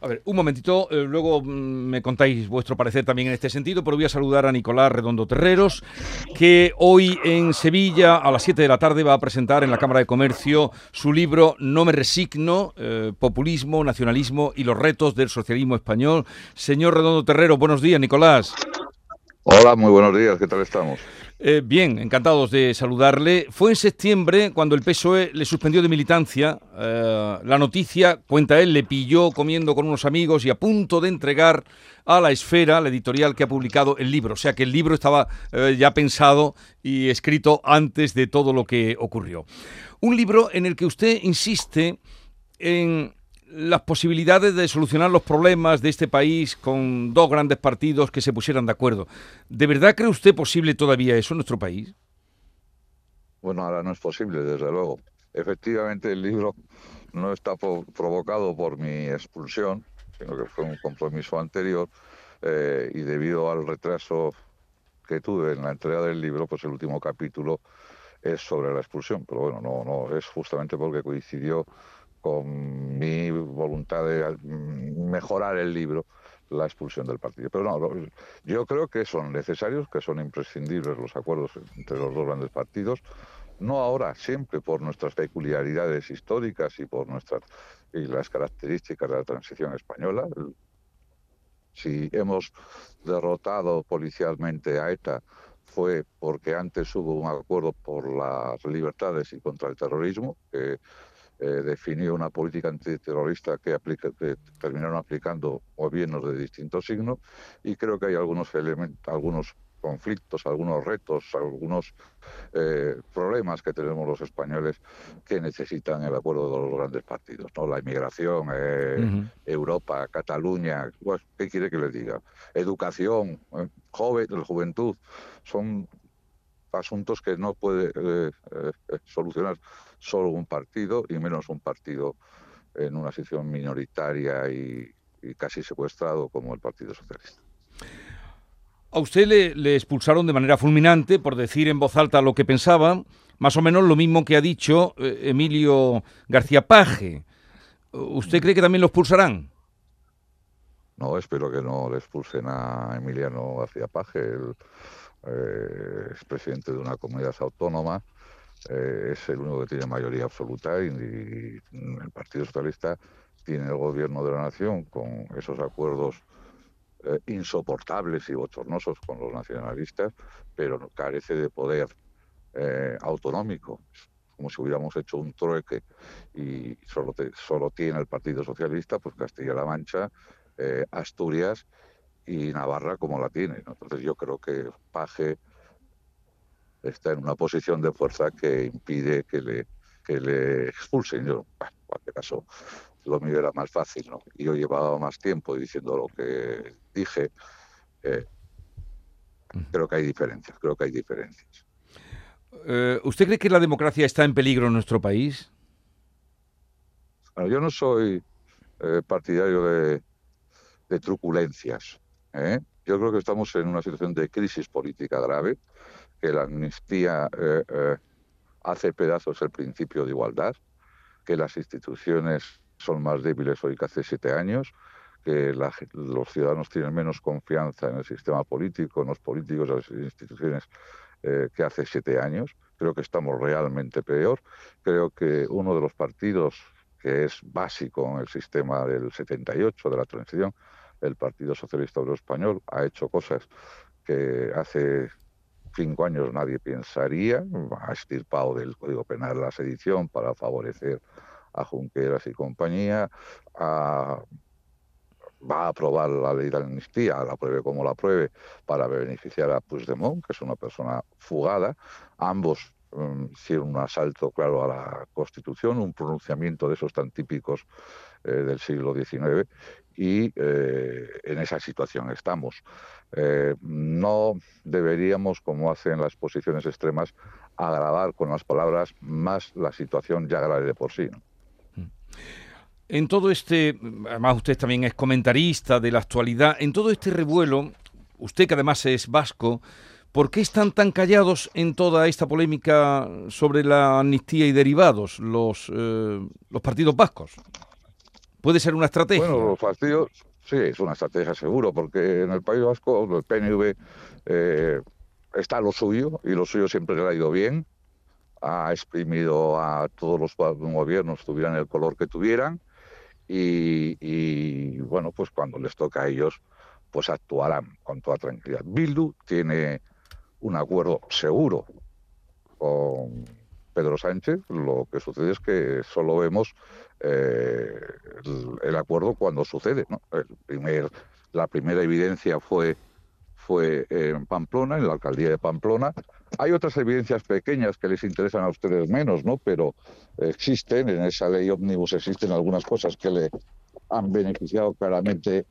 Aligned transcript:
A 0.00 0.06
ver, 0.06 0.22
un 0.26 0.36
momentito, 0.36 0.86
eh, 0.90 1.02
luego 1.02 1.42
mm, 1.42 1.46
me 1.46 2.02
contáis 2.02 2.46
vuestro 2.46 2.76
parecer 2.76 3.04
también 3.04 3.28
en 3.28 3.34
este 3.34 3.50
sentido, 3.50 3.82
pero 3.82 3.96
voy 3.96 4.04
a 4.04 4.08
saludar 4.08 4.46
a 4.46 4.52
Nicolás 4.52 4.92
Redondo 4.92 5.26
Terreros, 5.26 5.82
que 6.36 6.72
hoy 6.76 7.18
en 7.24 7.52
Sevilla 7.52 8.16
a 8.16 8.30
las 8.30 8.44
7 8.44 8.62
de 8.62 8.68
la 8.68 8.78
tarde 8.78 9.02
va 9.02 9.14
a 9.14 9.18
presentar 9.18 9.64
en 9.64 9.72
la 9.72 9.78
Cámara 9.78 10.00
de 10.00 10.06
Comercio 10.06 10.70
su 10.92 11.12
libro 11.12 11.56
No 11.58 11.84
me 11.84 11.92
resigno, 11.92 12.74
eh, 12.76 13.12
populismo, 13.18 13.82
nacionalismo 13.82 14.52
y 14.54 14.62
los 14.62 14.78
retos 14.78 15.16
del 15.16 15.30
socialismo 15.30 15.74
español. 15.74 16.26
Señor 16.54 16.94
Redondo 16.94 17.24
Terreros, 17.24 17.58
buenos 17.58 17.82
días, 17.82 17.98
Nicolás. 17.98 18.54
Hola, 19.42 19.74
muy 19.74 19.90
buenos 19.90 20.16
días, 20.16 20.38
¿qué 20.38 20.46
tal 20.46 20.60
estamos? 20.60 21.00
Eh, 21.40 21.62
bien, 21.64 22.00
encantados 22.00 22.50
de 22.50 22.74
saludarle. 22.74 23.46
Fue 23.50 23.70
en 23.70 23.76
septiembre 23.76 24.50
cuando 24.52 24.74
el 24.74 24.82
PSOE 24.82 25.30
le 25.32 25.44
suspendió 25.44 25.80
de 25.80 25.88
militancia. 25.88 26.58
Eh, 26.76 27.38
la 27.44 27.58
noticia, 27.58 28.20
cuenta 28.26 28.60
él, 28.60 28.72
le 28.72 28.82
pilló 28.82 29.30
comiendo 29.30 29.76
con 29.76 29.86
unos 29.86 30.04
amigos 30.04 30.44
y 30.44 30.50
a 30.50 30.58
punto 30.58 31.00
de 31.00 31.08
entregar 31.08 31.62
a 32.04 32.20
la 32.20 32.32
esfera, 32.32 32.80
la 32.80 32.88
editorial 32.88 33.36
que 33.36 33.44
ha 33.44 33.48
publicado 33.48 33.96
el 33.98 34.10
libro. 34.10 34.34
O 34.34 34.36
sea 34.36 34.52
que 34.52 34.64
el 34.64 34.72
libro 34.72 34.94
estaba 34.94 35.28
eh, 35.52 35.76
ya 35.78 35.94
pensado 35.94 36.56
y 36.82 37.08
escrito 37.08 37.60
antes 37.62 38.14
de 38.14 38.26
todo 38.26 38.52
lo 38.52 38.64
que 38.64 38.96
ocurrió. 38.98 39.46
Un 40.00 40.16
libro 40.16 40.50
en 40.52 40.66
el 40.66 40.74
que 40.74 40.86
usted 40.86 41.20
insiste 41.22 42.00
en 42.58 43.14
las 43.50 43.82
posibilidades 43.82 44.54
de 44.54 44.68
solucionar 44.68 45.10
los 45.10 45.22
problemas 45.22 45.80
de 45.80 45.88
este 45.88 46.08
país 46.08 46.56
con 46.56 47.14
dos 47.14 47.30
grandes 47.30 47.58
partidos 47.58 48.10
que 48.10 48.20
se 48.20 48.32
pusieran 48.32 48.66
de 48.66 48.72
acuerdo. 48.72 49.08
¿De 49.48 49.66
verdad 49.66 49.94
cree 49.94 50.08
usted 50.08 50.34
posible 50.34 50.74
todavía 50.74 51.16
eso 51.16 51.34
en 51.34 51.38
nuestro 51.38 51.58
país? 51.58 51.94
Bueno, 53.40 53.62
ahora 53.62 53.82
no 53.82 53.92
es 53.92 54.00
posible, 54.00 54.42
desde 54.42 54.70
luego. 54.70 54.98
Efectivamente, 55.32 56.12
el 56.12 56.22
libro 56.22 56.54
no 57.12 57.32
está 57.32 57.56
provocado 57.56 58.56
por 58.56 58.76
mi 58.76 59.06
expulsión, 59.08 59.84
sino 60.18 60.36
que 60.36 60.46
fue 60.46 60.64
un 60.64 60.76
compromiso 60.82 61.38
anterior 61.38 61.88
eh, 62.42 62.90
y 62.94 63.00
debido 63.00 63.50
al 63.50 63.66
retraso 63.66 64.34
que 65.06 65.20
tuve 65.20 65.52
en 65.52 65.62
la 65.62 65.70
entrega 65.70 66.02
del 66.02 66.20
libro, 66.20 66.46
pues 66.46 66.64
el 66.64 66.70
último 66.70 67.00
capítulo 67.00 67.60
es 68.20 68.40
sobre 68.40 68.74
la 68.74 68.80
expulsión. 68.80 69.24
Pero 69.26 69.40
bueno, 69.42 69.60
no, 69.60 69.84
no 69.84 70.16
es 70.16 70.26
justamente 70.26 70.76
porque 70.76 71.02
coincidió 71.02 71.64
mi 72.44 73.30
voluntad 73.30 74.04
de 74.04 74.36
mejorar 74.42 75.58
el 75.58 75.72
libro, 75.72 76.06
la 76.50 76.64
expulsión 76.64 77.06
del 77.06 77.18
partido. 77.18 77.50
Pero 77.50 77.64
no, 77.64 77.78
yo 78.44 78.66
creo 78.66 78.88
que 78.88 79.04
son 79.04 79.32
necesarios, 79.32 79.88
que 79.88 80.00
son 80.00 80.20
imprescindibles 80.20 80.98
los 80.98 81.14
acuerdos 81.16 81.52
entre 81.76 81.98
los 81.98 82.14
dos 82.14 82.26
grandes 82.26 82.50
partidos, 82.50 83.02
no 83.60 83.80
ahora, 83.80 84.14
siempre 84.14 84.60
por 84.60 84.80
nuestras 84.80 85.14
peculiaridades 85.14 86.10
históricas 86.10 86.78
y 86.78 86.86
por 86.86 87.08
nuestras 87.08 87.42
y 87.92 88.06
las 88.06 88.30
características 88.30 89.10
de 89.10 89.16
la 89.16 89.24
transición 89.24 89.74
española. 89.74 90.28
Si 91.72 92.08
hemos 92.12 92.52
derrotado 93.04 93.82
policialmente 93.82 94.78
a 94.80 94.90
ETA 94.90 95.22
fue 95.64 96.04
porque 96.18 96.54
antes 96.54 96.94
hubo 96.94 97.14
un 97.14 97.26
acuerdo 97.26 97.72
por 97.72 98.08
las 98.08 98.64
libertades 98.64 99.32
y 99.32 99.40
contra 99.40 99.68
el 99.68 99.76
terrorismo, 99.76 100.36
eh, 101.40 101.46
definió 101.46 102.14
una 102.14 102.30
política 102.30 102.68
antiterrorista 102.68 103.58
que, 103.58 103.72
aplica, 103.72 104.10
terminaron 104.60 104.96
aplicando 104.96 105.62
gobiernos 105.76 106.24
de 106.24 106.38
distintos 106.38 106.86
signos 106.86 107.18
y 107.62 107.76
creo 107.76 107.98
que 107.98 108.06
hay 108.06 108.14
algunos 108.16 108.54
elementos, 108.54 109.06
algunos 109.06 109.54
conflictos, 109.80 110.46
algunos 110.46 110.84
retos, 110.84 111.24
algunos 111.34 111.94
eh, 112.52 112.96
problemas 113.14 113.62
que 113.62 113.72
tenemos 113.72 114.06
los 114.06 114.20
españoles 114.20 114.80
que 115.24 115.40
necesitan 115.40 116.02
el 116.02 116.14
acuerdo 116.14 116.50
de 116.50 116.70
los 116.70 116.78
grandes 116.78 117.02
partidos, 117.04 117.50
¿no? 117.56 117.66
La 117.66 117.78
inmigración, 117.78 118.48
eh, 118.52 119.28
Europa, 119.46 120.08
Cataluña, 120.08 120.90
pues, 121.02 121.22
¿qué 121.36 121.48
quiere 121.48 121.70
que 121.70 121.78
les 121.78 121.92
diga? 121.92 122.20
Educación, 122.54 123.40
joven, 123.90 124.26
juventud, 124.44 124.96
son 125.44 125.88
asuntos 126.72 127.20
que 127.20 127.36
no 127.36 127.54
puede 127.54 127.90
eh, 127.94 128.30
eh, 128.52 128.98
solucionar 129.04 129.58
solo 129.98 130.28
un 130.28 130.46
partido 130.46 131.04
y 131.08 131.18
menos 131.18 131.48
un 131.48 131.60
partido 131.60 132.16
en 132.74 132.96
una 132.96 133.10
situación 133.10 133.50
minoritaria 133.50 134.48
y, 134.50 134.92
casi 135.36 135.62
secuestrado 135.62 136.28
como 136.28 136.54
el 136.54 136.60
Partido 136.60 136.94
Socialista. 136.94 137.42
A 138.92 139.00
usted 139.00 139.26
le, 139.26 139.74
expulsaron 139.74 140.26
de 140.26 140.32
manera 140.32 140.56
fulminante 140.56 141.18
por 141.18 141.34
decir 141.34 141.68
en 141.68 141.78
voz 141.78 141.96
alta 141.96 142.22
lo 142.22 142.34
que 142.34 142.44
pensaba, 142.44 143.02
más 143.38 143.56
o 143.56 143.62
menos 143.62 143.84
lo 143.84 143.96
mismo 143.96 144.24
que 144.24 144.36
ha 144.36 144.40
dicho 144.40 144.94
eh, 144.96 145.22
Emilio 145.24 146.02
García 146.28 146.66
Paje. 146.66 147.24
¿Usted 147.90 148.40
cree 148.40 148.54
que 148.54 148.62
también 148.62 148.80
lo 148.80 148.86
expulsarán? 148.86 149.50
No, 150.96 151.18
espero 151.18 151.50
que 151.50 151.62
no 151.62 151.88
le 151.90 151.98
expulsen 151.98 152.46
a 152.46 152.94
Emiliano 152.96 153.56
García 153.56 153.86
Paje. 153.86 154.18
El, 154.18 154.54
eh, 155.26 156.10
es 156.14 156.24
presidente 156.24 156.72
de 156.72 156.78
una 156.78 156.96
comunidad 156.96 157.34
autónoma, 157.40 158.02
eh, 158.68 159.10
es 159.12 159.28
el 159.28 159.38
único 159.38 159.60
que 159.60 159.66
tiene 159.66 159.86
mayoría 159.86 160.24
absoluta 160.24 160.82
y, 160.82 160.86
el 160.88 162.10
Partido 162.12 162.44
Socialista 162.44 162.98
tiene 163.44 163.66
el 163.66 163.76
gobierno 163.76 164.24
de 164.24 164.32
la 164.32 164.42
nación 164.42 164.84
con 164.84 165.26
esos 165.36 165.58
acuerdos 165.58 166.22
eh, 167.04 167.18
insoportables 167.26 168.28
y 168.28 168.34
bochornosos 168.34 168.98
con 169.06 169.18
los 169.18 169.32
nacionalistas, 169.32 170.12
pero 170.54 170.88
carece 170.90 171.34
de 171.34 171.50
poder 171.50 171.88
autonómico. 173.02 173.80
Como 174.36 174.50
si 174.50 174.60
hubiéramos 174.60 174.96
hecho 174.96 175.18
un 175.18 175.32
trueque 175.32 175.82
y 176.34 176.76
solo, 176.86 177.14
solo 177.34 177.70
tiene 177.70 178.00
el 178.00 178.06
Partido 178.06 178.42
Socialista, 178.42 178.98
pues 178.98 179.14
Castilla-La 179.14 179.64
Mancha, 179.64 180.10
Asturias 180.90 181.66
y 182.28 182.52
Navarra 182.52 182.96
como 182.98 183.18
la 183.18 183.30
tiene. 183.30 183.56
Entonces 183.66 184.00
yo 184.00 184.14
creo 184.14 184.38
que 184.38 184.70
Paje 184.92 185.38
está 186.82 187.12
en 187.12 187.20
una 187.20 187.34
posición 187.34 187.80
de 187.80 187.90
fuerza 187.92 188.30
que 188.30 188.66
impide 188.66 189.24
que 189.24 189.40
le, 189.40 189.66
que 190.04 190.20
le 190.20 190.68
expulsen. 190.68 191.24
Yo, 191.24 191.46
en 191.60 191.86
cualquier 191.86 192.14
caso, 192.14 192.44
lo 193.04 193.18
mío 193.20 193.38
era 193.38 193.50
más 193.52 193.70
fácil, 193.70 194.06
¿no? 194.10 194.20
Yo 194.34 194.54
llevaba 194.54 194.98
más 194.98 195.18
tiempo 195.18 195.56
diciendo 195.56 195.96
lo 195.96 196.06
que 196.08 196.76
dije. 196.94 197.32
Eh, 198.02 198.26
creo 199.72 199.88
que 199.88 199.96
hay 199.96 200.02
diferencias, 200.02 200.58
creo 200.58 200.76
que 200.76 200.84
hay 200.84 200.90
diferencias. 200.90 201.66
Eh, 202.66 203.00
¿Usted 203.04 203.26
cree 203.26 203.38
que 203.38 203.48
la 203.48 203.60
democracia 203.60 204.04
está 204.04 204.24
en 204.24 204.34
peligro 204.34 204.66
en 204.66 204.74
nuestro 204.74 205.00
país? 205.00 205.50
Bueno, 207.34 207.50
yo 207.50 207.60
no 207.60 207.70
soy 207.70 208.22
eh, 208.80 209.02
partidario 209.06 209.64
de, 209.64 210.02
de 210.90 211.00
truculencias. 211.00 212.00
¿Eh? 212.32 212.60
Yo 212.84 212.98
creo 212.98 213.12
que 213.12 213.18
estamos 213.18 213.54
en 213.54 213.68
una 213.68 213.82
situación 213.82 214.14
de 214.14 214.28
crisis 214.28 214.68
política 214.68 215.20
grave, 215.20 215.58
que 216.20 216.32
la 216.32 216.42
amnistía 216.42 217.28
eh, 217.38 217.62
eh, 217.68 217.96
hace 218.64 218.92
pedazos 218.92 219.40
el 219.42 219.50
principio 219.50 220.04
de 220.04 220.10
igualdad, 220.10 220.54
que 221.24 221.36
las 221.36 221.56
instituciones 221.56 222.60
son 222.78 223.02
más 223.02 223.22
débiles 223.22 223.62
hoy 223.62 223.76
que 223.76 223.84
hace 223.84 224.02
siete 224.02 224.32
años, 224.32 224.72
que 225.24 225.52
los 225.52 226.28
ciudadanos 226.30 226.68
tienen 226.68 226.94
menos 226.94 227.20
confianza 227.20 227.90
en 227.90 227.98
el 227.98 228.04
sistema 228.04 228.44
político, 228.44 229.02
en 229.02 229.08
los 229.08 229.18
políticos, 229.18 229.68
en 229.68 229.76
las 229.76 229.90
instituciones 229.90 230.64
que 231.20 231.62
hace 231.64 231.84
siete 231.84 232.20
años. 232.20 232.56
Creo 232.76 232.94
que 232.94 233.00
estamos 233.00 233.38
realmente 233.38 234.02
peor. 234.02 234.40
Creo 234.82 235.10
que 235.10 235.46
uno 235.50 235.74
de 235.74 235.80
los 235.80 235.92
partidos 235.92 236.54
que 236.98 237.24
es 237.24 237.40
básico 237.42 238.10
en 238.12 238.20
el 238.20 238.28
sistema 238.28 238.84
del 238.84 239.12
78, 239.12 239.90
de 239.90 239.96
la 239.96 240.04
transición, 240.04 240.54
el 241.00 241.16
Partido 241.16 241.54
Socialista 241.54 242.00
Obrero 242.00 242.14
Español 242.14 242.62
ha 242.66 242.84
hecho 242.84 243.08
cosas 243.08 243.48
que 244.04 244.50
hace 244.54 245.08
cinco 245.74 246.04
años 246.04 246.32
nadie 246.32 246.58
pensaría, 246.58 247.44
ha 247.80 247.92
estirpado 247.92 248.54
del 248.54 248.76
Código 248.76 249.04
Penal 249.04 249.40
la 249.40 249.50
sedición 249.50 250.08
para 250.08 250.34
favorecer 250.34 251.00
a 251.52 251.64
Junqueras 251.64 252.26
y 252.26 252.32
compañía, 252.32 253.10
va 255.50 255.66
a 255.66 255.68
aprobar 255.68 256.10
la 256.10 256.34
ley 256.34 256.50
de 256.50 256.56
amnistía, 256.56 257.22
la 257.24 257.36
pruebe 257.36 257.62
como 257.62 257.84
la 257.84 257.94
pruebe, 257.94 258.30
para 258.66 258.86
beneficiar 258.86 259.50
a 259.50 259.60
Puigdemont, 259.60 260.24
que 260.24 260.32
es 260.32 260.42
una 260.42 260.56
persona 260.56 261.02
fugada. 261.18 261.76
Ambos 262.16 262.72
um, 262.92 263.28
hicieron 263.32 263.70
un 263.70 263.78
asalto, 263.78 264.30
claro, 264.30 264.64
a 264.64 264.68
la 264.68 265.08
Constitución, 265.12 265.78
un 265.78 265.92
pronunciamiento 265.92 266.68
de 266.68 266.74
esos 266.74 266.92
tan 266.92 267.10
típicos 267.10 267.66
eh, 268.24 268.30
del 268.30 268.58
siglo 268.58 268.94
XIX, 268.94 269.48
y 269.98 270.32
eh, 270.36 271.08
en 271.24 271.38
esa 271.38 271.58
situación 271.58 272.10
estamos. 272.10 272.62
Eh, 273.12 273.56
no 273.60 274.34
deberíamos, 274.62 275.40
como 275.40 275.72
hacen 275.72 276.00
las 276.00 276.14
posiciones 276.14 276.64
extremas, 276.66 277.14
agravar 277.56 278.14
con 278.14 278.30
las 278.30 278.44
palabras 278.44 278.94
más 279.00 279.50
la 279.56 279.72
situación 279.72 280.28
ya 280.28 280.40
grave 280.40 280.66
de 280.66 280.74
por 280.74 280.92
sí. 280.92 281.08
Mm. 281.74 281.82
En 282.90 283.08
todo 283.08 283.30
este, 283.30 283.78
además 284.08 284.36
usted 284.36 284.56
también 284.56 284.84
es 284.84 284.94
comentarista 284.94 285.80
de 285.80 285.90
la 285.90 285.98
actualidad, 285.98 286.56
en 286.60 286.72
todo 286.72 286.92
este 286.92 287.10
revuelo, 287.10 287.72
usted 288.18 288.46
que 288.46 288.54
además 288.54 288.86
es 288.86 289.08
vasco, 289.08 289.60
¿por 290.12 290.30
qué 290.30 290.40
están 290.40 290.72
tan 290.72 290.92
callados 290.92 291.50
en 291.54 291.74
toda 291.74 292.08
esta 292.08 292.26
polémica 292.26 293.08
sobre 293.28 293.64
la 293.64 294.00
amnistía 294.00 294.46
y 294.46 294.52
derivados 294.52 295.18
los, 295.18 295.70
eh, 295.74 296.20
los 296.50 296.62
partidos 296.62 296.96
vascos? 296.96 297.32
¿Puede 298.40 298.60
ser 298.60 298.74
una 298.74 298.86
estrategia? 298.86 299.28
Bueno, 299.28 299.48
los 299.48 299.58
partidos, 299.58 300.10
sí, 300.44 300.56
es 300.56 300.80
una 300.80 300.92
estrategia 300.92 301.34
seguro, 301.34 301.72
porque 301.72 302.22
en 302.22 302.30
el 302.30 302.42
País 302.42 302.62
Vasco 302.62 303.16
el 303.16 303.22
PNV 303.24 303.74
eh, 304.26 304.80
está 305.34 305.60
lo 305.60 305.72
suyo 305.72 306.20
y 306.24 306.30
lo 306.30 306.46
suyo 306.46 306.68
siempre 306.68 306.96
le 306.96 307.08
ha 307.08 307.14
ido 307.14 307.30
bien. 307.30 307.66
Ha 308.40 308.70
exprimido 308.70 309.60
a 309.60 309.88
todos 309.88 310.20
los 310.20 310.36
gobiernos, 310.36 311.24
tuvieran 311.24 311.56
el 311.56 311.66
color 311.66 311.96
que 311.96 312.06
tuvieran, 312.06 312.60
y, 313.28 314.78
bueno, 314.78 315.12
pues 315.12 315.30
cuando 315.30 315.58
les 315.58 315.76
toca 315.76 316.02
a 316.02 316.08
ellos, 316.08 316.40
pues 316.90 317.10
actuarán 317.10 317.76
con 317.82 318.00
toda 318.00 318.16
tranquilidad. 318.16 318.62
Bildu 318.64 319.12
tiene 319.26 319.82
un 320.40 320.56
acuerdo 320.56 321.00
seguro 321.10 321.66
con 322.58 323.24
Pedro 323.74 323.96
Sánchez, 323.96 324.40
lo 324.48 324.88
que 324.90 325.00
sucede 325.00 325.32
es 325.32 325.40
que 325.40 325.82
solo 325.84 326.16
vemos 326.18 326.54
eh, 327.00 327.70
el, 328.62 328.76
acuerdo 328.76 329.14
cuando 329.14 329.44
sucede. 329.44 329.86
El 330.12 330.26
primer, 330.46 330.90
la 331.32 331.46
primera 331.46 331.82
evidencia 331.82 332.40
fue, 332.40 332.76
fue 333.36 333.86
en 333.90 334.26
Pamplona, 334.26 334.78
en 334.78 334.86
la 334.86 334.94
alcaldía 334.94 335.28
de 335.28 335.38
Pamplona. 335.38 335.92
Hay 336.38 336.50
otras 336.50 336.76
evidencias 336.76 337.22
pequeñas 337.22 337.78
que 337.78 337.88
les 337.88 338.02
interesan 338.02 338.42
a 338.42 338.48
ustedes 338.48 338.88
menos, 338.90 339.24
¿no? 339.24 339.36
pero 339.36 339.74
existen, 340.16 340.88
en 340.88 341.04
esa 341.04 341.28
ley 341.28 341.48
ómnibus 341.48 341.92
existen 341.92 342.32
algunas 342.32 342.64
cosas 342.64 342.96
que 342.96 343.10
le 343.10 343.30
han 343.90 344.12
beneficiado 344.12 344.74
claramente 344.74 345.46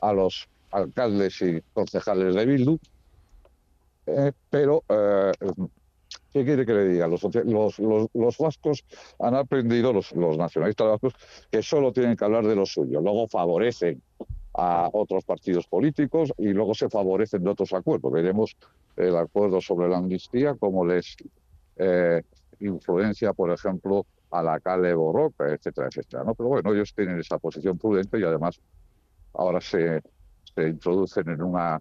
a 0.00 0.12
los 0.12 0.48
alcaldes 0.72 1.40
y 1.42 1.62
concejales 1.72 2.34
de 2.34 2.44
Bildu. 2.46 2.78
Eh, 4.08 4.32
pero 4.50 4.84
eh, 4.88 5.32
¿Qué 6.32 6.44
quiere 6.44 6.66
que 6.66 6.74
le 6.74 6.88
diga? 6.88 7.08
Los, 7.08 7.22
los, 7.24 8.38
vascos 8.38 8.84
han 9.18 9.34
aprendido, 9.34 9.92
los, 9.92 10.14
nacionalistas 10.14 10.86
vascos, 10.86 11.14
que 11.50 11.62
solo 11.62 11.92
tienen 11.92 12.16
que 12.16 12.24
hablar 12.24 12.46
de 12.46 12.54
lo 12.54 12.66
suyo. 12.66 13.00
Luego 13.00 13.28
favorecen 13.28 14.02
a 14.54 14.90
otros 14.92 15.24
partidos 15.24 15.66
políticos 15.66 16.32
y 16.36 16.48
luego 16.48 16.74
se 16.74 16.90
favorecen 16.90 17.42
de 17.44 17.50
otros 17.50 17.72
acuerdos. 17.72 18.12
Veremos 18.12 18.56
el 18.96 19.16
acuerdo 19.16 19.60
sobre 19.60 19.88
la 19.88 19.98
amnistía, 19.98 20.54
como 20.54 20.84
les 20.84 21.16
eh, 21.76 22.22
influencia, 22.60 23.32
por 23.32 23.50
ejemplo, 23.50 24.04
a 24.30 24.42
la 24.42 24.60
Cale 24.60 24.94
Borroca, 24.94 25.48
etcétera, 25.48 25.88
etcétera. 25.88 26.24
¿no? 26.24 26.34
Pero 26.34 26.50
bueno, 26.50 26.74
ellos 26.74 26.92
tienen 26.94 27.18
esa 27.18 27.38
posición 27.38 27.78
prudente 27.78 28.18
y 28.18 28.24
además 28.24 28.60
ahora 29.32 29.60
se, 29.60 30.02
se 30.54 30.68
introducen 30.68 31.28
en 31.30 31.42
una 31.42 31.80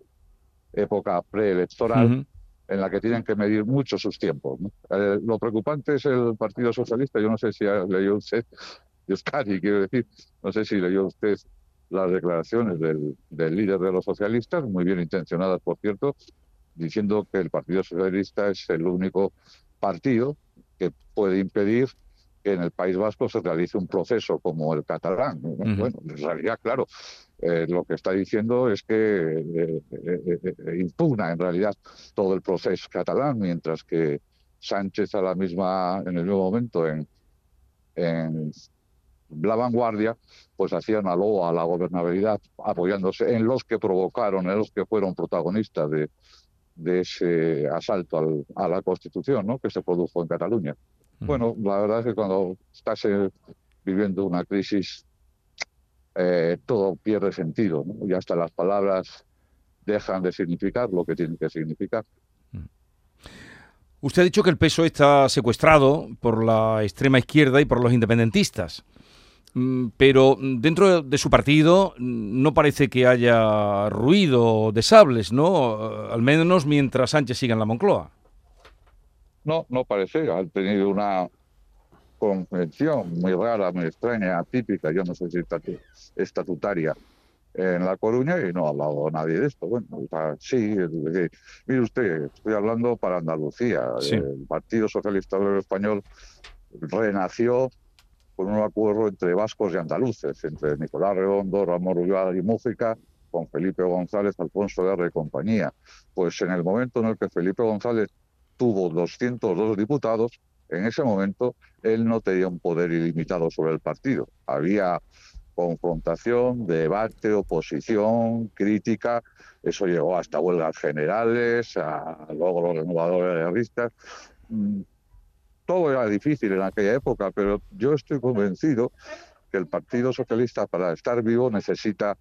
época 0.77 1.21
preelectoral 1.23 2.25
en 2.67 2.81
la 2.81 2.89
que 2.89 2.99
tienen 2.99 3.23
que 3.23 3.35
medir 3.35 3.65
mucho 3.65 3.97
sus 3.97 4.19
tiempos. 4.19 4.59
Eh, 4.89 5.19
lo 5.23 5.39
preocupante 5.39 5.95
es 5.95 6.05
el 6.05 6.35
Partido 6.37 6.73
Socialista. 6.73 7.19
Yo 7.19 7.29
no 7.29 7.37
sé 7.37 7.51
si 7.51 7.65
leído 7.65 8.15
usted, 8.15 8.45
Euskadi, 9.07 9.59
quiero 9.59 9.81
decir, 9.81 10.05
no 10.43 10.51
sé 10.51 10.65
si 10.65 10.75
leyó 10.75 11.07
usted 11.07 11.37
las 11.89 12.11
declaraciones 12.11 12.79
del, 12.79 13.15
del, 13.29 13.55
líder 13.55 13.79
de 13.79 13.91
los 13.93 14.03
socialistas, 14.03 14.63
muy 14.65 14.83
bien 14.83 14.99
intencionadas, 14.99 15.61
por 15.61 15.77
cierto, 15.77 16.15
diciendo 16.75 17.25
que 17.31 17.39
el 17.39 17.49
Partido 17.49 17.83
Socialista 17.83 18.49
es 18.49 18.69
el 18.69 18.85
único 18.85 19.31
partido 19.79 20.35
que 20.77 20.91
puede 21.13 21.39
impedir 21.39 21.87
que 22.47 22.53
en 22.53 22.63
el 22.63 22.71
País 22.71 22.95
Vasco 22.95 23.27
se 23.27 23.41
realice 23.41 23.77
un 23.77 23.87
proceso 23.87 24.39
como 24.39 24.73
el 24.73 24.85
catalán. 24.85 25.41
Bueno, 25.41 25.99
en 26.01 26.17
realidad, 26.17 26.57
claro, 26.61 26.87
eh, 27.39 27.65
lo 27.67 27.83
que 27.83 27.95
está 27.95 28.13
diciendo 28.13 28.71
es 28.71 28.83
que 28.83 28.95
eh, 28.95 29.81
eh, 29.91 30.77
impugna 30.79 31.33
en 31.33 31.39
realidad 31.39 31.73
todo 32.13 32.33
el 32.33 32.41
proceso 32.41 32.87
catalán, 32.89 33.37
mientras 33.37 33.83
que 33.83 34.21
Sánchez 34.59 35.13
a 35.15 35.21
la 35.21 35.35
misma, 35.35 36.01
en 36.05 36.17
el 36.17 36.23
mismo 36.23 36.37
momento 36.37 36.87
en, 36.87 37.05
en 37.95 38.49
la 39.41 39.55
vanguardia, 39.57 40.15
pues 40.55 40.71
hacía 40.71 40.99
una 40.99 41.17
loa 41.17 41.49
a 41.49 41.53
la 41.53 41.63
gobernabilidad, 41.63 42.39
apoyándose 42.63 43.35
en 43.35 43.43
los 43.43 43.65
que 43.65 43.77
provocaron, 43.77 44.49
en 44.49 44.57
los 44.57 44.71
que 44.71 44.85
fueron 44.85 45.15
protagonistas 45.15 45.91
de, 45.91 46.09
de 46.77 47.01
ese 47.01 47.67
asalto 47.67 48.45
a 48.55 48.67
la 48.69 48.81
Constitución 48.81 49.45
¿no? 49.45 49.59
que 49.59 49.69
se 49.69 49.81
produjo 49.81 50.21
en 50.21 50.29
Cataluña. 50.29 50.75
Bueno, 51.19 51.55
la 51.61 51.79
verdad 51.79 51.99
es 51.99 52.05
que 52.05 52.15
cuando 52.15 52.57
estás 52.71 53.01
viviendo 53.83 54.25
una 54.25 54.45
crisis 54.45 55.05
eh, 56.19 56.57
todo 56.65 56.95
pierde 56.95 57.31
sentido 57.31 57.85
y 58.07 58.11
hasta 58.13 58.35
las 58.35 58.49
palabras 58.49 59.23
dejan 59.85 60.23
de 60.23 60.31
significar 60.31 60.89
lo 60.91 61.05
que 61.05 61.15
tienen 61.15 61.37
que 61.37 61.47
significar. 61.47 62.03
Mm. 62.51 62.65
Usted 64.01 64.23
ha 64.23 64.25
dicho 64.25 64.41
que 64.41 64.49
el 64.49 64.57
peso 64.57 64.83
está 64.83 65.29
secuestrado 65.29 66.09
por 66.19 66.43
la 66.43 66.81
extrema 66.81 67.19
izquierda 67.19 67.61
y 67.61 67.65
por 67.65 67.83
los 67.83 67.93
independentistas, 67.93 68.83
mm, 69.53 69.89
pero 69.95 70.37
dentro 70.39 71.03
de 71.03 71.17
su 71.19 71.29
partido 71.29 71.93
no 71.99 72.51
parece 72.55 72.89
que 72.89 73.05
haya 73.05 73.87
ruido 73.89 74.71
de 74.71 74.81
sables, 74.81 75.31
¿no? 75.31 76.09
Al 76.11 76.23
menos 76.23 76.65
mientras 76.65 77.11
Sánchez 77.11 77.37
siga 77.37 77.53
en 77.53 77.59
la 77.59 77.65
Moncloa. 77.65 78.09
No, 79.47 79.65
no 79.69 79.85
parece. 79.85 80.29
Ha 80.29 80.45
tenido 80.45 80.89
una 80.89 81.25
convención 82.17 83.13
muy 83.13 83.33
rara, 83.33 83.71
muy 83.71 83.85
extraña, 83.85 84.39
atípica, 84.39 84.91
yo 84.91 85.05
no 85.05 85.15
sé 85.15 85.29
si 85.31 85.39
estatutaria, 86.17 86.93
en 87.53 87.85
La 87.85 87.95
Coruña 87.95 88.37
y 88.41 88.51
no 88.51 88.65
ha 88.65 88.69
hablado 88.69 89.09
nadie 89.09 89.39
de 89.39 89.47
esto. 89.47 89.67
Bueno, 89.67 89.87
sí, 90.37 90.75
mire 91.65 91.81
usted, 91.81 92.25
estoy 92.25 92.53
hablando 92.55 92.97
para 92.97 93.19
Andalucía. 93.19 93.85
El 94.11 94.45
Partido 94.49 94.89
Socialista 94.89 95.37
Obrero 95.37 95.59
Español 95.59 96.03
renació 96.81 97.69
con 98.35 98.47
un 98.47 98.59
acuerdo 98.61 99.07
entre 99.07 99.33
vascos 99.33 99.73
y 99.73 99.77
andaluces, 99.77 100.43
entre 100.43 100.75
Nicolás 100.77 101.15
Redondo, 101.15 101.65
Ramón 101.65 101.95
Rubial 101.95 102.35
y 102.35 102.41
Mújica, 102.41 102.97
con 103.31 103.47
Felipe 103.47 103.83
González, 103.83 104.35
Alfonso 104.39 104.83
Guerra 104.83 105.07
y 105.07 105.11
compañía. 105.11 105.73
Pues 106.13 106.41
en 106.41 106.51
el 106.51 106.65
momento 106.65 106.99
en 106.99 107.05
el 107.05 107.17
que 107.17 107.29
Felipe 107.29 107.63
González 107.63 108.09
tuvo 108.57 108.89
202 108.89 109.77
diputados, 109.77 110.39
en 110.69 110.85
ese 110.85 111.03
momento 111.03 111.55
él 111.83 112.05
no 112.05 112.19
tenía 112.19 112.47
un 112.47 112.59
poder 112.59 112.91
ilimitado 112.91 113.49
sobre 113.49 113.73
el 113.73 113.79
partido. 113.79 114.27
Había 114.45 114.99
confrontación, 115.55 116.67
debate, 116.67 117.33
oposición, 117.33 118.49
crítica. 118.49 119.23
Eso 119.63 119.87
llegó 119.87 120.17
hasta 120.17 120.39
huelgas 120.39 120.77
generales, 120.77 121.75
a, 121.77 122.27
luego 122.29 122.61
los 122.61 122.75
renovadores 122.75 123.45
guerristas. 123.45 123.91
Mm, 124.49 124.81
todo 125.65 125.91
era 125.91 126.05
difícil 126.05 126.51
en 126.53 126.61
aquella 126.61 126.93
época, 126.93 127.31
pero 127.31 127.61
yo 127.71 127.93
estoy 127.93 128.19
convencido 128.19 128.91
que 129.51 129.57
el 129.57 129.67
Partido 129.67 130.13
Socialista 130.13 130.67
para 130.67 130.93
estar 130.93 131.21
vivo 131.23 131.49
necesita 131.49 132.17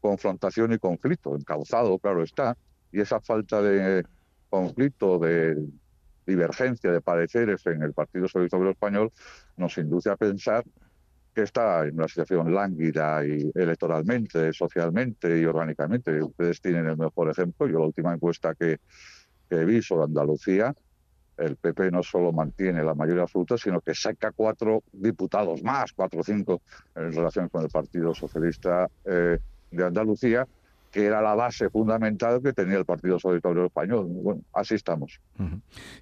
confrontación 0.00 0.72
y 0.72 0.78
conflicto, 0.78 1.36
encauzado, 1.36 1.98
claro 1.98 2.22
está, 2.22 2.56
y 2.92 3.00
esa 3.00 3.20
falta 3.20 3.60
de 3.60 4.04
conflicto, 4.50 5.18
de 5.18 5.56
divergencia 6.26 6.92
de 6.92 7.00
pareceres 7.00 7.64
en 7.66 7.82
el 7.82 7.92
Partido 7.92 8.28
Socialista 8.28 8.56
Obrero 8.56 8.72
Español 8.72 9.12
nos 9.56 9.76
induce 9.78 10.10
a 10.10 10.16
pensar 10.16 10.64
que 11.34 11.42
está 11.42 11.86
en 11.86 11.94
una 11.94 12.08
situación 12.08 12.52
lánguida 12.52 13.24
y 13.24 13.50
electoralmente, 13.54 14.52
socialmente 14.52 15.40
y 15.40 15.44
orgánicamente. 15.44 16.22
Ustedes 16.22 16.60
tienen 16.60 16.86
el 16.86 16.96
mejor 16.96 17.30
ejemplo. 17.30 17.66
Yo 17.68 17.78
la 17.78 17.86
última 17.86 18.12
encuesta 18.12 18.54
que, 18.54 18.78
que 19.48 19.64
vi 19.64 19.80
sobre 19.80 20.04
Andalucía, 20.04 20.74
el 21.36 21.56
PP 21.56 21.90
no 21.90 22.02
solo 22.02 22.32
mantiene 22.32 22.84
la 22.84 22.94
mayoría 22.94 23.22
absoluta, 23.22 23.56
sino 23.56 23.80
que 23.80 23.94
saca 23.94 24.32
cuatro 24.32 24.82
diputados 24.92 25.62
más, 25.62 25.92
cuatro 25.92 26.20
o 26.20 26.24
cinco, 26.24 26.60
en 26.94 27.12
relación 27.12 27.48
con 27.48 27.62
el 27.62 27.70
Partido 27.70 28.14
Socialista 28.14 28.88
eh, 29.04 29.38
de 29.70 29.84
Andalucía, 29.84 30.46
que 30.90 31.04
era 31.04 31.22
la 31.22 31.34
base 31.34 31.70
fundamental 31.70 32.42
que 32.42 32.52
tenía 32.52 32.78
el 32.78 32.84
Partido 32.84 33.18
Socialista 33.18 33.50
Español. 33.64 34.06
Bueno, 34.08 34.42
así 34.52 34.74
estamos. 34.74 35.20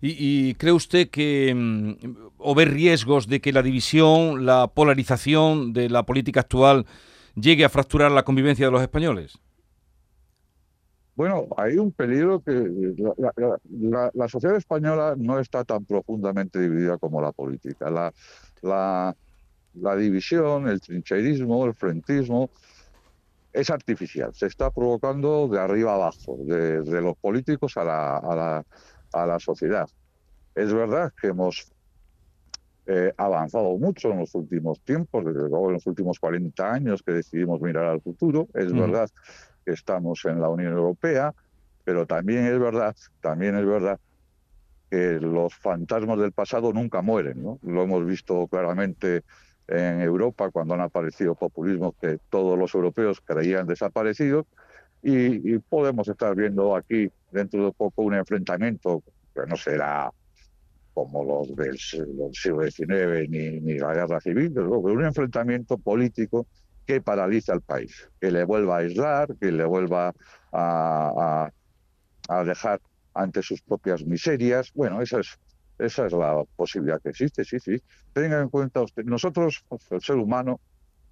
¿Y, 0.00 0.54
cree 0.54 0.72
usted 0.72 1.10
que 1.10 1.54
mm, 1.54 2.16
o 2.38 2.54
ve 2.54 2.64
riesgos 2.64 3.26
de 3.26 3.40
que 3.40 3.52
la 3.52 3.62
división, 3.62 4.46
la 4.46 4.66
polarización 4.68 5.72
de 5.72 5.90
la 5.90 6.04
política 6.04 6.40
actual 6.40 6.86
llegue 7.34 7.64
a 7.64 7.68
fracturar 7.68 8.10
la 8.10 8.22
convivencia 8.22 8.66
de 8.66 8.72
los 8.72 8.82
españoles? 8.82 9.38
Bueno, 11.14 11.48
hay 11.56 11.76
un 11.76 11.90
peligro 11.90 12.40
que 12.40 12.52
la, 14.14 14.28
sociedad 14.28 14.56
española 14.56 15.16
no 15.18 15.40
está 15.40 15.64
tan 15.64 15.84
profundamente 15.84 16.60
dividida 16.60 16.96
como 16.96 17.20
la 17.20 17.32
política. 17.32 17.90
La, 17.90 18.12
la 19.74 19.96
división, 19.96 20.68
el 20.68 20.80
trincherismo, 20.80 21.66
el 21.66 21.74
frentismo, 21.74 22.50
es 23.52 23.70
artificial, 23.70 24.34
se 24.34 24.46
está 24.46 24.70
provocando 24.70 25.48
de 25.48 25.58
arriba 25.58 25.94
abajo, 25.94 26.38
de, 26.44 26.82
los 27.00 27.16
políticos 27.16 27.76
a 27.76 27.84
la, 27.84 28.16
a, 28.16 28.36
la, 28.36 28.64
a 29.12 29.26
la, 29.26 29.38
sociedad. 29.38 29.88
Es 30.54 30.72
verdad 30.72 31.12
que 31.20 31.28
hemos 31.28 31.72
eh, 32.86 33.12
avanzado 33.16 33.76
mucho 33.76 34.10
en 34.12 34.20
los 34.20 34.34
últimos 34.34 34.80
tiempos, 34.80 35.24
desde 35.24 35.48
luego 35.48 35.68
en 35.68 35.74
los 35.74 35.86
últimos 35.86 36.18
40 36.18 36.72
años 36.72 37.02
que 37.02 37.12
decidimos 37.12 37.60
mirar 37.60 37.84
al 37.84 38.00
futuro. 38.00 38.48
Es 38.54 38.72
verdad 38.72 39.10
que 39.64 39.72
estamos 39.72 40.24
en 40.24 40.40
la 40.40 40.48
Unión 40.48 40.72
Europea, 40.72 41.34
pero 41.84 42.06
también 42.06 42.46
es 42.46 42.58
verdad, 42.58 42.96
también 43.20 43.56
es 43.56 43.66
verdad 43.66 44.00
que 44.90 45.20
los 45.20 45.54
fantasmas 45.54 46.18
del 46.18 46.32
pasado 46.32 46.72
nunca 46.72 47.02
mueren, 47.02 47.42
¿no? 47.42 47.58
Lo 47.62 47.82
hemos 47.82 48.06
visto 48.06 48.46
claramente 48.46 49.22
en 49.68 50.00
Europa 50.00 50.50
cuando 50.50 50.74
han 50.74 50.80
aparecido 50.80 51.34
populismos 51.34 51.94
que 52.00 52.18
todos 52.30 52.58
los 52.58 52.74
europeos 52.74 53.20
creían 53.20 53.66
desaparecidos 53.66 54.46
y, 55.02 55.58
podemos 55.58 56.08
estar 56.08 56.34
viendo 56.34 56.74
aquí 56.74 57.10
dentro 57.30 57.66
de 57.66 57.72
poco 57.72 58.02
un 58.02 58.14
enfrentamiento 58.14 59.02
que 59.34 59.42
no 59.46 59.56
será 59.56 60.10
como 60.94 61.22
los 61.22 61.54
del, 61.54 61.78
siglo 61.78 62.30
XIX 62.32 63.28
ni, 63.28 63.60
ni, 63.60 63.78
la 63.78 63.94
guerra 63.94 64.20
civil, 64.20 64.58
un 64.58 65.04
enfrentamiento 65.04 65.78
político 65.78 66.46
que 66.84 67.00
paraliza 67.00 67.52
al 67.52 67.60
país, 67.60 68.08
que 68.20 68.32
le 68.32 68.44
vuelva 68.44 68.76
a 68.76 68.78
aislar, 68.80 69.36
que 69.36 69.52
le 69.52 69.64
vuelva 69.64 70.08
a, 70.50 71.50
a, 72.28 72.34
a 72.34 72.44
dejar 72.44 72.80
ante 73.14 73.42
sus 73.42 73.60
propias 73.62 74.04
miserias. 74.04 74.72
Bueno, 74.74 75.00
esa 75.02 75.20
es, 75.20 75.38
esa 75.78 76.06
es 76.06 76.12
la 76.12 76.42
posibilidad 76.56 77.00
que 77.00 77.10
existe, 77.10 77.44
sí, 77.44 77.58
sí. 77.60 77.80
Tenga 78.12 78.40
en 78.40 78.48
cuenta 78.48 78.82
usted, 78.82 79.04
nosotros, 79.04 79.64
el 79.90 80.00
ser 80.00 80.16
humano, 80.16 80.60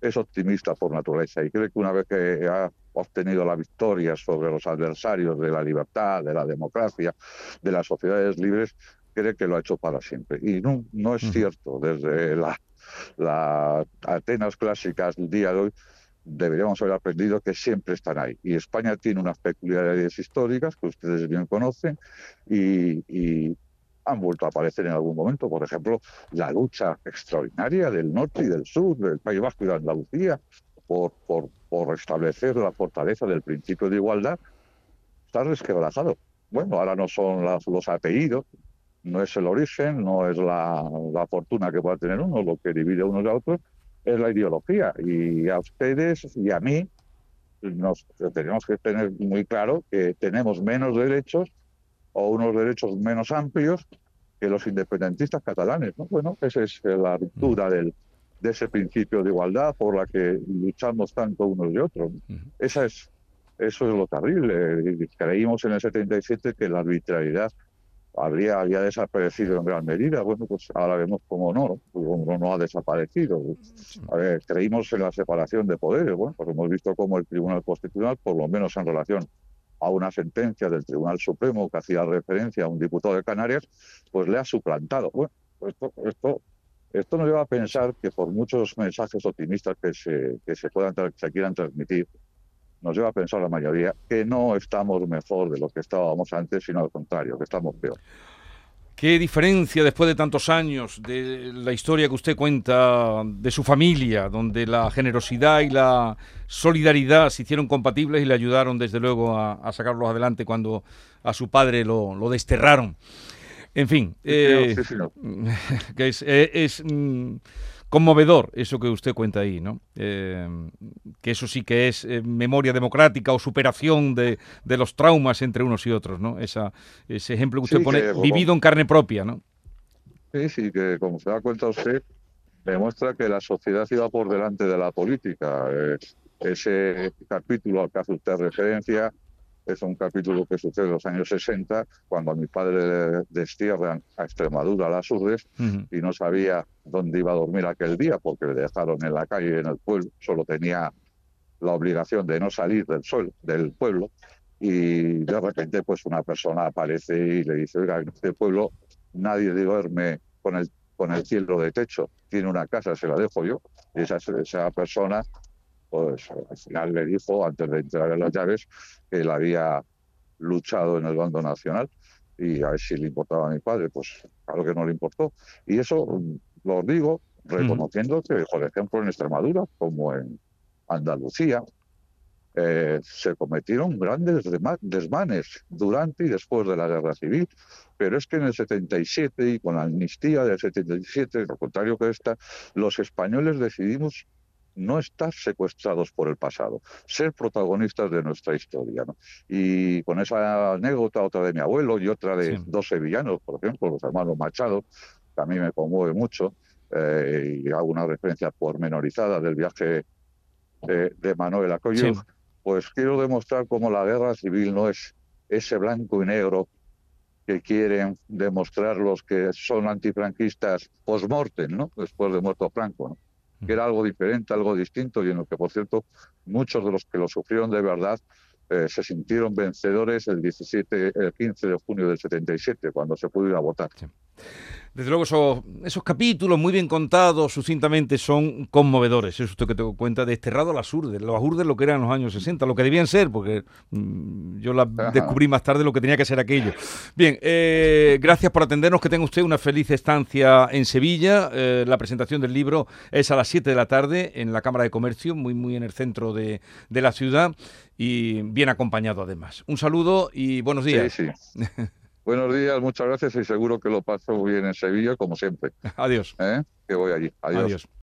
es 0.01 0.17
optimista 0.17 0.75
por 0.75 0.93
naturaleza 0.93 1.43
y 1.43 1.51
cree 1.51 1.71
que 1.71 1.79
una 1.79 1.93
vez 1.93 2.07
que 2.07 2.47
ha 2.47 2.71
obtenido 2.93 3.45
la 3.45 3.57
victoria 3.57 4.15
sobre 4.17 4.51
los 4.51 4.67
adversarios 4.67 5.39
de 5.39 5.51
la 5.51 5.63
libertad, 5.63 6.23
de 6.23 6.35
la 6.35 6.45
democracia, 6.45 7.15
de 7.63 7.73
las 7.73 7.87
sociedades 7.87 8.39
libres, 8.39 8.75
cree 9.15 9.35
que 9.35 9.47
lo 9.47 9.57
ha 9.57 9.61
hecho 9.61 9.77
para 9.77 10.01
siempre. 10.01 10.39
Y 10.43 10.61
no, 10.61 10.85
no 10.93 11.15
es 11.15 11.31
cierto. 11.31 11.79
Desde 11.81 12.37
la, 12.37 12.59
la 13.17 13.87
Atenas 14.03 14.57
clásicas 14.57 15.17
del 15.17 15.31
día 15.31 15.53
de 15.53 15.61
hoy, 15.61 15.73
deberíamos 16.25 16.81
haber 16.83 16.95
aprendido 16.95 17.41
que 17.41 17.55
siempre 17.55 17.95
están 17.95 18.19
ahí. 18.19 18.39
Y 18.43 18.55
España 18.55 18.97
tiene 18.97 19.21
unas 19.21 19.39
peculiaridades 19.39 20.19
históricas 20.19 20.77
que 20.77 20.89
ustedes 20.89 21.29
bien 21.29 21.47
conocen 21.47 21.99
y, 22.47 23.05
y, 23.09 23.57
han 24.07 24.21
vuelto 24.21 24.47
a 24.47 24.49
aparecer 24.49 24.87
en 24.87 24.93
algún 24.93 25.17
momento. 25.17 25.49
Por 25.49 25.63
ejemplo, 25.63 26.01
la 26.33 26.51
lucha 26.53 26.99
extraordinaria 27.05 27.91
del 27.91 28.13
norte 28.13 28.43
y 28.43 28.47
del 28.47 28.65
sur, 28.65 28.97
del 28.97 29.19
País 29.19 29.41
Vasco 29.41 29.65
y 29.65 29.67
de 29.67 29.75
Andalucía, 29.75 30.41
por, 30.87 31.13
por, 31.27 31.49
por 31.69 31.89
restablecer 31.89 32.57
la 32.57 32.73
fortaleza 32.73 33.27
del 33.27 33.43
principio 33.43 33.91
de 33.91 33.97
igualdad, 33.97 34.39
está 35.27 35.45
resquebrajado. 35.45 36.17
Bueno, 36.51 36.79
ahora 36.79 36.95
no 36.95 37.09
son 37.09 37.45
los 37.45 37.89
apellidos, 37.89 38.45
no 39.03 39.23
es 39.23 39.37
el 39.37 39.47
origen, 39.47 40.03
no 40.03 40.29
es 40.31 40.39
la, 40.39 40.89
la, 41.13 41.27
fortuna 41.27 41.71
que 41.73 41.83
pueda 41.83 41.97
tener 41.97 42.21
uno, 42.21 42.43
lo 42.43 42.57
que 42.57 42.73
divide 42.73 43.03
unos 43.03 43.27
a 43.27 43.35
otros, 43.35 43.61
es 44.05 44.19
la 44.19 44.31
ideología. 44.31 44.95
Y 44.99 45.49
a 45.49 45.59
ustedes 45.59 46.37
y 46.37 46.51
a 46.51 46.61
mí 46.61 46.89
nos 47.63 48.07
tenemos 48.33 48.65
que 48.65 48.77
tener 48.79 49.11
muy 49.19 49.45
claro 49.45 49.83
que 49.91 50.15
tenemos 50.15 50.63
menos 50.63 50.97
derechos 50.97 51.51
o 52.19 52.31
unos 52.31 52.57
derechos 52.57 52.97
menos 52.97 53.31
amplios 53.31 53.87
que 54.41 54.49
los 54.49 54.67
independentistas 54.67 55.43
catalanes. 55.43 55.97
¿no? 55.99 56.07
Bueno, 56.07 56.39
esa 56.41 56.63
es 56.63 56.81
la 56.83 57.19
ruptura 57.19 57.69
del, 57.69 57.95
de 58.41 58.51
ese 58.51 58.69
principio 58.69 59.23
de 59.23 59.29
igualdad 59.29 59.75
por 59.77 59.97
la 59.97 60.07
que 60.07 60.41
luchamos 60.47 61.13
tanto 61.13 61.47
unos 61.47 61.73
y 61.75 61.79
otros. 61.79 62.13
Esa 62.59 62.87
es, 62.87 63.11
eso 63.59 63.89
es 63.89 63.95
lo 63.95 64.07
terrible. 64.07 65.09
Creímos 65.19 65.65
en 65.67 65.73
el 65.73 65.81
77 65.81 66.55
que 66.55 66.69
la 66.71 66.79
arbitrariedad 66.79 67.53
habría, 68.17 68.61
había 68.61 68.81
desaparecido 68.81 69.59
en 69.59 69.65
gran 69.67 69.85
medida. 69.85 70.23
Bueno, 70.23 70.47
pues 70.47 70.69
ahora 70.75 70.97
vemos 70.97 71.21
cómo 71.29 71.53
no, 71.53 71.79
cómo 71.93 72.39
no 72.39 72.55
ha 72.55 72.59
desaparecido. 72.59 73.43
A 74.11 74.17
ver, 74.17 74.43
creímos 74.47 74.91
en 74.95 75.01
la 75.01 75.13
separación 75.13 75.67
de 75.67 75.77
poderes. 75.77 76.15
Bueno, 76.15 76.35
pues 76.35 76.49
hemos 76.49 76.71
visto 76.71 76.95
cómo 76.95 77.19
el 77.19 77.27
Tribunal 77.27 77.63
Constitucional, 77.63 78.17
por 78.23 78.37
lo 78.37 78.49
menos 78.49 78.75
en 78.79 78.87
relación 78.87 79.29
a 79.81 79.91
una 79.91 80.11
sentencia 80.11 80.69
del 80.69 80.85
Tribunal 80.85 81.19
Supremo 81.19 81.69
que 81.69 81.79
hacía 81.79 82.05
referencia 82.05 82.65
a 82.65 82.69
un 82.69 82.79
diputado 82.79 83.15
de 83.15 83.25
Canarias, 83.25 83.69
pues 84.11 84.29
le 84.29 84.39
ha 84.39 84.45
suplantado. 84.45 85.11
Bueno, 85.13 85.31
pues 85.59 85.75
esto, 85.75 85.93
esto 86.07 86.43
esto 86.93 87.19
nos 87.19 87.27
lleva 87.27 87.43
a 87.43 87.47
pensar 87.47 87.95
que 88.01 88.11
por 88.11 88.29
muchos 88.29 88.77
mensajes 88.79 89.25
optimistas 89.27 89.77
que 89.83 89.93
se, 89.93 90.39
que 90.47 90.57
se, 90.57 90.71
puedan 90.71 90.95
se 91.17 91.31
quieran 91.31 91.55
transmitir, 91.55 92.09
nos 92.81 92.97
lleva 92.97 93.09
a 93.09 93.13
pensar 93.13 93.41
la 93.41 93.49
mayoría 93.49 93.95
que 94.09 94.25
no 94.25 94.57
estamos 94.57 95.07
mejor 95.07 95.51
de 95.51 95.59
lo 95.59 95.69
que 95.69 95.81
estábamos 95.81 96.33
antes, 96.33 96.65
sino 96.65 96.81
al 96.81 96.91
contrario, 96.91 97.37
que 97.37 97.45
estamos 97.45 97.75
peor. 97.77 97.99
¿Qué 98.97 99.19
diferencia 99.19 99.85
después 99.85 100.09
de 100.09 100.15
tantos 100.15 100.49
años 100.49 101.03
de 101.03 101.53
la 101.53 101.71
historia 101.75 102.09
que 102.09 102.15
usted 102.15 102.35
cuenta 102.35 103.23
de 103.27 103.51
su 103.51 103.63
familia, 103.63 104.31
donde 104.31 104.67
la 104.67 104.91
generosidad 104.91 105.61
y 105.61 105.69
la 105.69 106.17
solidaridad 106.47 107.29
se 107.29 107.43
hicieron 107.43 107.69
compatibles 107.69 108.23
y 108.23 108.25
le 108.25 108.33
ayudaron 108.33 108.79
desde 108.79 108.99
luego 108.99 109.37
a, 109.37 109.53
a 109.53 109.71
sacarlos 109.73 110.09
adelante 110.09 110.47
cuando 110.47 110.83
a 111.23 111.35
su 111.35 111.51
padre 111.51 111.85
lo, 111.85 112.15
lo 112.15 112.31
desterraron? 112.31 112.97
En 113.75 113.87
fin, 113.87 114.17
eh, 114.25 114.75
que 115.97 116.09
es, 116.09 116.23
eh, 116.23 116.51
es 116.55 116.83
mm, 116.83 117.37
conmovedor 117.89 118.51
eso 118.55 118.79
que 118.79 118.89
usted 118.89 119.15
cuenta 119.15 119.41
ahí, 119.41 119.61
¿no? 119.61 119.81
Eh, 119.95 120.49
que 121.21 121.31
eso 121.31 121.47
sí 121.47 121.63
que 121.63 121.89
es 121.89 122.05
eh, 122.05 122.23
memoria 122.23 122.73
democrática 122.73 123.33
o 123.33 123.39
superación 123.39 124.15
de, 124.15 124.39
de, 124.65 124.77
los 124.77 124.97
traumas 124.97 125.43
entre 125.43 125.63
unos 125.63 125.87
y 125.87 125.93
otros, 125.93 126.21
¿no? 126.21 126.39
Esa, 126.39 126.73
ese 127.09 127.35
ejemplo 127.35 127.61
que 127.61 127.65
usted 127.65 127.79
Sí, 127.79 127.85
pone, 127.85 128.01
que, 128.01 128.13
vivido 128.21 128.53
en 128.53 128.61
carne 128.61 128.85
propia, 128.85 129.25
¿no? 129.25 129.41
Sí, 130.33 130.49
sí, 130.49 130.73
que 130.73 130.99
como 130.99 131.21
se 131.21 131.31
da 131.31 131.41
cuenta 131.41 131.69
usted, 131.69 132.03
demuestra 132.65 133.15
que 133.15 133.29
la 133.29 133.41
sociedad 133.41 133.87
iba 133.91 134.09
por 134.09 134.29
delante 134.29 134.65
de 134.65 134.77
la 134.77 134.93
política. 134.93 135.67
Eh, 135.71 135.99
ese 136.41 137.15
capítulo 137.29 137.83
al 137.83 137.91
que 137.91 137.99
hace 137.99 138.13
usted 138.13 138.37
referencia 138.37 139.13
es 139.67 139.83
un 139.83 139.95
capítulo 139.97 140.47
que 140.47 140.57
sucede 140.59 140.87
en 140.87 140.93
los 140.93 141.07
años 141.07 141.29
60, 141.29 141.87
cuando 142.09 142.31
a 142.31 142.35
mi 142.35 142.47
padre 142.47 143.23
destierran 143.29 144.03
a 144.17 144.25
Extremadura, 144.25 144.87
a 144.87 144.91
las 144.91 145.11
Urdes, 145.11 145.47
uh 145.59 145.63
-huh. 145.63 145.89
y 145.91 146.01
no 146.01 146.13
sabía 146.13 146.65
dónde 146.85 147.19
iba 147.19 147.33
a 147.33 147.35
dormir 147.35 147.67
aquel 147.67 147.97
día, 147.97 148.19
porque 148.19 148.47
le 148.47 148.55
dejaron 148.55 148.97
en 149.05 149.13
la 149.13 149.27
calle, 149.27 149.59
en 149.59 149.67
el 149.67 149.79
pueblo, 149.79 150.09
solo 150.21 150.45
tenía 150.45 150.93
la 151.61 151.73
obligación 151.73 152.27
de 152.27 152.39
no 152.39 152.51
salir 152.51 152.87
del 152.87 153.03
sol, 153.03 153.33
del 153.43 153.73
pueblo, 153.73 154.11
y 154.61 155.25
de 155.25 155.41
repente 155.41 155.83
pues 155.83 156.07
una 156.07 156.23
persona 156.23 156.67
aparece 156.67 157.15
y 157.17 157.45
le 157.45 157.55
dice, 157.57 157.79
oiga, 157.79 157.99
en 158.01 158.09
este 158.09 158.33
pueblo 158.33 158.71
nadie 159.13 159.51
duerme 159.51 160.21
con 160.43 160.57
el, 160.57 160.71
con 160.97 161.13
el 161.13 161.27
cielo 161.27 161.61
de 161.61 161.73
techo, 161.73 162.09
tiene 162.29 162.49
una 162.49 162.67
casa, 162.67 162.95
se 162.95 163.09
la 163.09 163.17
dejo 163.17 163.45
yo, 163.45 163.61
y 163.95 164.03
esa, 164.03 164.17
esa 164.17 164.71
persona 164.71 165.23
pues 165.89 166.31
al 166.31 166.57
final 166.57 166.93
le 166.93 167.07
dijo, 167.07 167.47
antes 167.47 167.71
de 167.71 167.81
entregarle 167.81 168.19
las 168.19 168.33
llaves, 168.33 168.69
que 169.11 169.21
él 169.21 169.31
había 169.31 169.83
luchado 170.39 170.99
en 170.99 171.07
el 171.07 171.17
bando 171.17 171.41
nacional 171.41 171.89
y 172.39 172.63
a 172.63 172.71
ver 172.71 172.81
si 172.81 172.97
le 172.97 173.09
importaba 173.09 173.49
a 173.49 173.55
mi 173.55 173.61
padre, 173.61 173.89
pues 173.89 174.27
claro 174.45 174.65
que 174.65 174.75
no 174.75 174.85
le 174.85 174.93
importó. 174.93 175.33
Y 175.67 175.79
eso 175.79 176.07
lo 176.65 176.83
digo 176.83 177.21
reconociendo 177.45 178.23
que, 178.23 178.45
por 178.51 178.65
ejemplo, 178.65 179.01
en 179.01 179.09
Extremadura, 179.09 179.65
como 179.79 180.15
en 180.15 180.39
Andalucía, 180.89 181.63
eh, 182.59 183.01
se 183.03 183.37
cometieron 183.37 183.99
grandes 183.99 184.49
desmanes 184.81 185.65
durante 185.69 186.25
y 186.25 186.29
después 186.29 186.67
de 186.67 186.75
la 186.77 186.89
guerra 186.89 187.15
civil, 187.15 187.47
pero 187.99 188.17
es 188.17 188.27
que 188.27 188.37
en 188.37 188.45
el 188.45 188.55
77 188.55 189.51
y 189.51 189.59
con 189.59 189.77
la 189.77 189.83
amnistía 189.83 190.43
del 190.43 190.59
77, 190.59 191.45
lo 191.47 191.57
contrario 191.59 191.99
que 191.99 192.09
esta, 192.09 192.37
los 192.75 192.99
españoles 192.99 193.59
decidimos 193.59 194.27
no 194.77 194.99
estar 194.99 195.33
secuestrados 195.33 196.13
por 196.13 196.29
el 196.29 196.37
pasado, 196.37 196.83
ser 197.07 197.33
protagonistas 197.33 198.11
de 198.11 198.23
nuestra 198.23 198.55
historia. 198.55 199.05
¿no? 199.07 199.17
Y 199.49 200.03
con 200.05 200.21
esa 200.21 200.75
anécdota, 200.75 201.23
otra 201.23 201.43
de 201.43 201.53
mi 201.53 201.61
abuelo 201.61 201.99
y 201.99 202.09
otra 202.09 202.37
de 202.37 202.57
sí. 202.57 202.65
dos 202.67 202.89
sevillanos, 202.89 203.41
por 203.45 203.59
ejemplo, 203.63 203.91
los 203.91 204.03
hermanos 204.03 204.37
Machado, 204.39 204.85
que 205.35 205.43
a 205.43 205.47
mí 205.47 205.59
me 205.59 205.73
conmueve 205.73 206.13
mucho, 206.13 206.55
eh, 206.91 207.63
y 207.65 207.69
hago 207.71 207.85
una 207.85 208.07
referencia 208.07 208.51
pormenorizada 208.51 209.41
del 209.41 209.57
viaje 209.57 210.05
de, 210.83 211.11
de 211.19 211.35
Manuel 211.35 211.73
Acoyo, 211.73 212.15
sí. 212.15 212.21
pues 212.63 212.89
quiero 212.91 213.21
demostrar 213.21 213.67
cómo 213.67 213.91
la 213.91 214.05
guerra 214.05 214.35
civil 214.35 214.75
no 214.75 214.89
es 214.89 215.15
ese 215.49 215.79
blanco 215.79 216.23
y 216.23 216.27
negro 216.27 216.69
que 217.47 217.61
quieren 217.61 218.19
demostrar 218.27 218.97
los 218.97 219.23
que 219.23 219.51
son 219.53 219.89
antifranquistas 219.89 220.91
post-mortem, 221.05 221.71
¿no? 221.71 221.91
después 221.97 222.33
de 222.33 222.41
muerto 222.41 222.69
Franco. 222.71 223.11
¿no? 223.11 223.19
Que 223.65 223.73
era 223.73 223.85
algo 223.85 224.05
diferente, 224.05 224.53
algo 224.53 224.75
distinto, 224.75 225.25
y 225.25 225.31
en 225.31 225.39
lo 225.39 225.47
que, 225.47 225.57
por 225.57 225.71
cierto, 225.71 226.05
muchos 226.45 226.85
de 226.85 226.93
los 226.93 227.05
que 227.05 227.19
lo 227.19 227.29
sufrieron 227.29 227.71
de 227.71 227.81
verdad 227.81 228.19
eh, 228.69 228.87
se 228.89 229.03
sintieron 229.03 229.55
vencedores 229.55 230.27
el 230.29 230.43
17, 230.43 231.13
el 231.15 231.33
15 231.33 231.69
de 231.69 231.77
junio 231.87 232.09
del 232.09 232.19
77, 232.19 232.91
cuando 232.91 233.17
se 233.17 233.29
a 233.57 233.61
votar. 233.61 233.91
Desde 234.97 235.11
luego, 235.11 235.25
esos, 235.25 235.61
esos, 235.85 236.03
capítulos 236.03 236.59
muy 236.59 236.73
bien 236.73 236.89
contados, 236.89 237.53
sucintamente, 237.53 238.17
son 238.17 238.65
conmovedores. 238.65 239.39
Es 239.39 239.51
usted 239.51 239.67
que 239.67 239.75
tengo 239.75 239.95
cuenta, 239.95 240.25
desterrado 240.25 240.71
a 240.71 240.73
las 240.73 240.95
urdes. 240.95 241.21
Las 241.21 241.39
urdes 241.39 241.67
lo 241.67 241.77
que 241.77 241.85
eran 241.85 242.01
los 242.01 242.11
años 242.11 242.33
60, 242.33 242.65
lo 242.65 242.75
que 242.75 242.83
debían 242.83 243.07
ser, 243.07 243.31
porque 243.31 243.63
mmm, 243.91 244.59
yo 244.59 244.73
la 244.73 244.85
Ajá. 244.85 245.11
descubrí 245.11 245.49
más 245.49 245.63
tarde 245.63 245.85
lo 245.85 245.93
que 245.93 246.01
tenía 246.01 246.17
que 246.17 246.25
ser 246.25 246.41
aquello. 246.41 246.73
Bien, 247.15 247.39
eh, 247.43 248.17
gracias 248.23 248.51
por 248.51 248.63
atendernos. 248.63 249.03
Que 249.03 249.11
tenga 249.11 249.23
usted 249.23 249.43
una 249.43 249.59
feliz 249.59 249.91
estancia 249.91 250.67
en 250.73 250.87
Sevilla. 250.87 251.51
Eh, 251.53 251.85
la 251.87 251.99
presentación 251.99 252.41
del 252.41 252.55
libro 252.55 252.87
es 253.11 253.31
a 253.31 253.37
las 253.37 253.49
7 253.49 253.69
de 253.69 253.77
la 253.77 253.85
tarde 253.85 254.33
en 254.37 254.55
la 254.55 254.63
Cámara 254.63 254.85
de 254.85 254.89
Comercio, 254.89 255.35
muy, 255.35 255.53
muy 255.53 255.77
en 255.77 255.83
el 255.83 255.93
centro 255.93 256.33
de, 256.33 256.63
de 256.89 257.03
la 257.03 257.13
ciudad 257.13 257.55
y 257.99 258.41
bien 258.41 258.71
acompañado 258.71 259.21
además. 259.21 259.63
Un 259.67 259.77
saludo 259.77 260.31
y 260.33 260.63
buenos 260.63 260.87
días. 260.87 261.13
Sí, 261.13 261.27
sí. 261.53 261.67
Buenos 262.27 262.53
días, 262.53 262.81
muchas 262.81 263.07
gracias 263.07 263.37
y 263.37 263.45
seguro 263.45 263.79
que 263.79 263.89
lo 263.89 264.03
paso 264.03 264.43
bien 264.43 264.67
en 264.67 264.75
Sevilla, 264.75 265.15
como 265.15 265.37
siempre. 265.37 265.71
Adiós. 265.95 266.35
¿Eh? 266.41 266.61
Que 266.89 266.97
voy 266.97 267.13
allí. 267.13 267.33
Adiós. 267.41 267.65
Adiós. 267.65 267.89